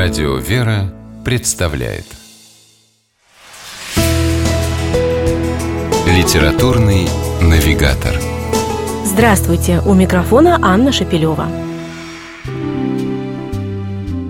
Радио 0.00 0.36
«Вера» 0.36 0.94
представляет 1.24 2.04
Литературный 6.06 7.08
навигатор 7.42 8.14
Здравствуйте! 9.04 9.80
У 9.84 9.94
микрофона 9.94 10.60
Анна 10.62 10.92
Шапилева. 10.92 11.48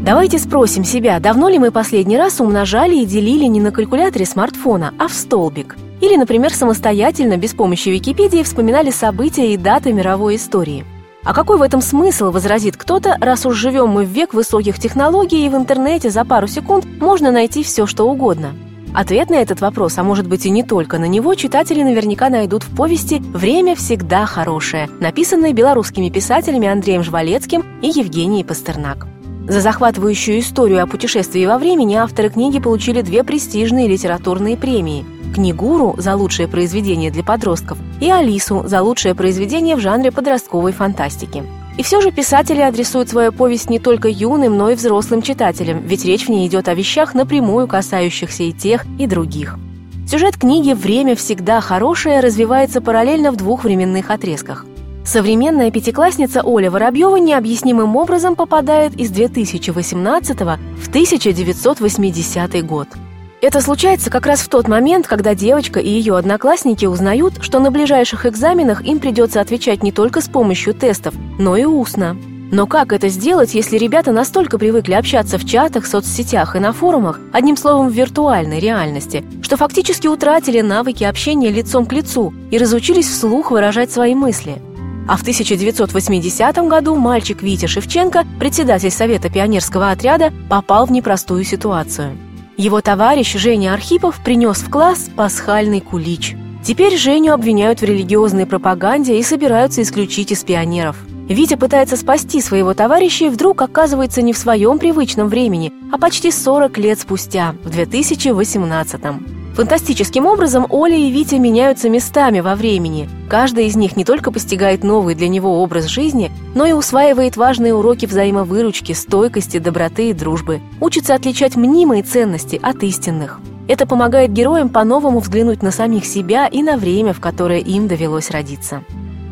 Давайте 0.07 0.39
спросим 0.39 0.85
себя, 0.85 1.21
давно 1.21 1.50
ли 1.50 1.59
мы 1.59 1.71
последний 1.71 2.16
раз 2.16 2.41
умножали 2.41 2.96
и 2.96 3.05
делили 3.05 3.45
не 3.45 3.61
на 3.61 3.71
калькуляторе 3.71 4.25
смартфона, 4.25 4.95
а 4.98 5.07
в 5.07 5.12
столбик? 5.12 5.77
Или, 6.00 6.16
например, 6.16 6.50
самостоятельно, 6.55 7.37
без 7.37 7.53
помощи 7.53 7.91
Википедии, 7.91 8.43
вспоминали 8.43 8.91
события 8.91 9.53
и 9.53 9.59
даты 9.59 9.93
мировой 9.93 10.37
истории– 10.37 10.87
а 11.25 11.35
какой 11.35 11.59
в 11.59 11.62
этом 11.62 11.82
смысл, 11.82 12.30
возразит 12.30 12.77
кто-то, 12.77 13.16
раз 13.21 13.45
уж 13.45 13.57
живем 13.57 13.89
мы 13.89 14.04
в 14.04 14.08
век 14.08 14.35
высоких 14.35 14.79
технологий 14.79 15.44
и 15.44 15.49
в 15.49 15.57
интернете 15.57 16.11
за 16.11 16.25
пару 16.25 16.46
секунд 16.46 16.86
можно 17.00 17.31
найти 17.31 17.63
все, 17.63 17.86
что 17.86 18.08
угодно? 18.08 18.54
Ответ 18.94 19.29
на 19.29 19.35
этот 19.35 19.61
вопрос, 19.61 19.99
а 19.99 20.03
может 20.03 20.27
быть 20.27 20.46
и 20.46 20.50
не 20.50 20.63
только 20.63 20.99
на 20.99 21.04
него, 21.04 21.35
читатели 21.35 21.82
наверняка 21.82 22.31
найдут 22.31 22.63
в 22.63 22.75
повести 22.75 23.21
«Время 23.21 23.77
всегда 23.77 24.25
хорошее», 24.25 24.89
написанной 25.00 25.53
белорусскими 25.53 26.08
писателями 26.08 26.68
Андреем 26.68 27.03
Жвалецким 27.03 27.64
и 27.82 27.89
Евгенией 27.89 28.44
Пастернак. 28.44 29.07
За 29.46 29.61
захватывающую 29.61 30.39
историю 30.39 30.82
о 30.82 30.86
путешествии 30.86 31.44
во 31.44 31.58
времени 31.58 31.96
авторы 31.96 32.30
книги 32.30 32.58
получили 32.58 33.03
две 33.03 33.25
престижные 33.25 33.89
литературные 33.89 34.56
премии– 34.56 35.05
Книгуру 35.39 35.95
за 35.98 36.17
лучшее 36.17 36.48
произведение 36.48 37.12
для 37.12 37.23
подростков 37.23 37.78
и 38.01 38.11
Алису 38.11 38.65
за 38.67 38.83
лучшее 38.83 39.15
произведение 39.15 39.77
в 39.77 39.78
жанре 39.78 40.11
подростковой 40.11 40.73
фантастики. 40.73 41.45
И 41.77 41.84
все 41.84 42.01
же 42.01 42.11
писатели 42.11 42.61
адресуют 42.61 43.09
свою 43.09 43.31
повесть 43.31 43.70
не 43.70 43.78
только 43.78 44.09
юным, 44.09 44.56
но 44.56 44.69
и 44.70 44.75
взрослым 44.75 45.23
читателям, 45.23 45.80
ведь 45.86 46.05
речь 46.05 46.27
в 46.27 46.28
ней 46.28 46.48
идет 46.48 46.67
о 46.67 46.75
вещах, 46.75 47.14
напрямую 47.14 47.69
касающихся 47.69 48.42
и 48.42 48.53
тех, 48.53 48.84
и 48.98 49.06
других. 49.06 49.61
Сюжет 50.08 50.36
книги 50.36 50.72
«Время 50.72 51.14
всегда 51.14 51.61
хорошее» 51.61 52.19
развивается 52.19 52.80
параллельно 52.80 53.30
в 53.30 53.36
двух 53.36 53.62
временных 53.62 54.11
отрезках. 54.11 54.67
Современная 55.05 55.70
пятиклассница 55.70 56.42
Оля 56.42 56.69
Воробьева 56.69 57.14
необъяснимым 57.14 57.95
образом 57.95 58.34
попадает 58.34 58.97
из 58.97 59.11
2018 59.11 60.41
в 60.41 60.89
1980 60.89 62.67
год– 62.67 62.89
это 63.41 63.61
случается 63.61 64.11
как 64.11 64.27
раз 64.27 64.41
в 64.41 64.48
тот 64.48 64.67
момент, 64.67 65.06
когда 65.06 65.34
девочка 65.34 65.78
и 65.78 65.89
ее 65.89 66.17
одноклассники 66.17 66.86
узнают, 66.86 67.34
что 67.41 67.61
на 67.61 67.70
ближайших 67.70 68.27
экзаменах 68.27 68.84
им 68.84 68.98
придется 68.98 69.41
отвечать 69.41 69.83
не 69.83 69.92
только 69.92 70.20
с 70.20 70.28
помощью 70.28 70.75
тестов, 70.75 71.14
но 71.39 71.56
и 71.56 71.64
устно. 71.64 72.17
Но 72.50 72.67
как 72.67 72.92
это 72.92 73.08
сделать, 73.08 73.55
если 73.55 73.77
ребята 73.77 74.11
настолько 74.11 74.58
привыкли 74.58 74.95
общаться 74.95 75.39
в 75.39 75.45
чатах, 75.45 75.86
соцсетях 75.86 76.56
и 76.56 76.58
на 76.58 76.72
форумах, 76.72 77.20
одним 77.33 77.56
словом, 77.56 77.89
в 77.89 77.92
виртуальной 77.92 78.58
реальности, 78.58 79.22
что 79.42 79.56
фактически 79.56 80.06
утратили 80.06 80.61
навыки 80.62 81.05
общения 81.05 81.50
лицом 81.50 81.84
к 81.86 81.92
лицу 81.92 82.33
и 82.50 82.58
разучились 82.58 83.08
вслух 83.08 83.50
выражать 83.50 83.92
свои 83.92 84.14
мысли? 84.14 84.61
А 85.06 85.17
в 85.17 85.23
1980 85.23 86.56
году 86.69 86.97
мальчик 86.97 87.42
Витя 87.42 87.67
Шевченко, 87.67 88.27
председатель 88.41 88.91
Совета 88.91 89.30
пионерского 89.30 89.91
отряда, 89.91 90.33
попал 90.50 90.86
в 90.86 90.92
непростую 90.92 91.45
ситуацию– 91.45 92.17
его 92.59 92.81
товарищ 92.81 93.34
Женя 93.34 93.73
Архипов 93.73 94.20
принес 94.23 94.59
в 94.59 94.69
класс 94.69 95.09
пасхальный 95.17 95.81
кулич. 95.81 96.37
Теперь 96.64 96.97
Женю 96.98 97.33
обвиняют 97.33 97.81
в 97.81 97.84
религиозной 97.84 98.47
пропаганде 98.47 99.17
и 99.17 99.23
собираются 99.23 99.81
исключить 99.81 100.33
из 100.33 100.42
пионеров. 100.42 100.97
Витя 101.29 101.55
пытается 101.55 101.97
спасти 101.97 102.41
своего 102.41 102.75
товарища 102.75 103.27
и 103.27 103.29
вдруг 103.29 103.62
оказывается 103.62 104.23
не 104.23 104.33
в 104.33 104.39
своем 104.39 104.79
привычном 104.79 105.29
времени, 105.29 105.73
а 105.92 105.98
почти 105.98 106.33
40 106.33 106.77
лет 106.79 106.98
спустя, 106.98 107.55
в 107.62 107.70
2018 107.70 109.01
-м. 109.01 109.38
Фантастическим 109.59 110.24
образом 110.27 110.67
Оля 110.70 110.96
и 110.96 111.11
Витя 111.11 111.35
меняются 111.35 111.89
местами 111.89 112.39
во 112.39 112.55
времени. 112.55 113.11
Каждый 113.29 113.67
из 113.67 113.74
них 113.74 113.96
не 113.96 114.05
только 114.05 114.30
постигает 114.30 114.85
новый 114.85 115.17
для 115.17 115.27
него 115.27 115.61
образ 115.61 115.86
жизни, 115.86 116.30
но 116.55 116.64
и 116.64 116.70
усваивает 116.70 117.36
важные 117.36 117.74
уроки 117.74 118.07
взаимовыручки, 118.07 118.92
стойкости, 118.92 119.58
доброты 119.58 120.11
и 120.11 120.13
дружбы. 120.13 120.61
Учится 120.80 121.17
отличать 121.17 121.57
мнимые 121.57 122.05
ценности 122.05 122.61
от 122.63 122.85
истинных. 122.85 123.41
Это 123.67 123.85
помогает 123.85 124.33
героям 124.33 124.68
по-новому 124.68 125.18
взглянуть 125.18 125.61
на 125.61 125.73
самих 125.73 126.05
себя 126.05 126.47
и 126.47 126.63
на 126.63 126.77
время, 126.77 127.13
в 127.13 127.18
которое 127.18 127.58
им 127.58 127.89
довелось 127.89 128.31
родиться. 128.31 128.85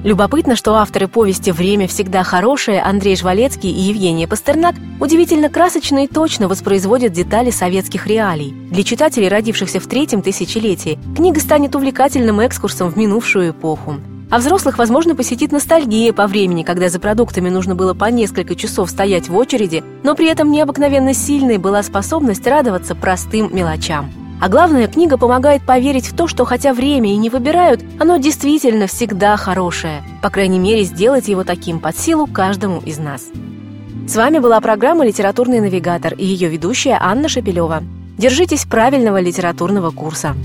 Любопытно, 0.07 0.55
что 0.55 0.77
авторы 0.77 1.09
повести 1.09 1.51
«Время 1.51 1.89
всегда 1.89 2.23
хорошее» 2.23 2.81
Андрей 2.81 3.17
Жвалецкий 3.17 3.73
и 3.73 3.81
Евгения 3.81 4.29
Пастернак 4.29 4.77
удивительно 5.01 5.49
красочно 5.49 6.05
и 6.05 6.07
точно 6.07 6.47
воспроизводят 6.47 7.13
детали 7.13 7.51
советских 7.51 8.07
реалий. 8.07 8.55
Для 8.71 8.85
читателей, 8.85 9.27
родившихся 9.27 9.81
в 9.81 9.89
третьем 9.89 10.23
тысячелетии, 10.23 11.01
книга 11.17 11.41
станет 11.41 11.75
увлекательным 11.75 12.39
экскурсом 12.47 12.89
в 12.89 12.97
минувшую 12.97 13.51
эпоху. 13.51 13.97
А 14.31 14.39
взрослых, 14.39 14.79
возможно, 14.79 15.17
посетит 15.17 15.51
ностальгия 15.51 16.13
по 16.13 16.29
времени, 16.29 16.63
когда 16.63 16.89
за 16.89 17.01
продуктами 17.01 17.49
нужно 17.49 17.75
было 17.75 17.93
по 17.93 18.05
несколько 18.05 18.55
часов 18.55 18.91
стоять 18.91 19.29
в 19.29 19.35
очереди, 19.35 19.83
но 20.05 20.15
при 20.15 20.29
этом 20.29 20.53
необыкновенно 20.53 21.15
сильной 21.15 21.59
была 21.59 21.83
способность 21.83 22.47
радоваться 22.47 22.95
простым 22.95 23.53
мелочам. 23.53 24.13
А 24.39 24.49
главное, 24.49 24.87
книга 24.87 25.17
помогает 25.17 25.63
поверить 25.65 26.07
в 26.07 26.15
то, 26.15 26.29
что 26.29 26.45
хотя 26.45 26.75
время 26.75 27.11
и 27.13 27.17
не 27.17 27.31
выбирают, 27.31 27.83
оно 27.99 28.19
действительно 28.19 28.87
всегда 28.87 29.37
хорошее. 29.37 30.03
По 30.23 30.29
крайней 30.29 30.59
мере, 30.59 30.85
сделать 30.85 31.29
его 31.29 31.43
таким 31.43 31.81
под 31.81 31.97
силу 31.97 32.27
каждому 32.27 32.81
из 32.81 32.99
нас. 32.99 33.23
С 34.07 34.15
вами 34.15 34.39
была 34.39 34.61
программа 34.61 35.07
«Литературный 35.07 35.61
навигатор» 35.61 36.13
и 36.15 36.25
ее 36.25 36.49
ведущая 36.49 36.99
Анна 37.01 37.29
Шапилева. 37.29 37.83
Держитесь 38.19 38.67
правильного 38.67 39.21
литературного 39.21 39.91
курса. 39.91 40.37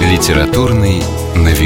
Литературный 0.00 1.02
навигатор. 1.34 1.61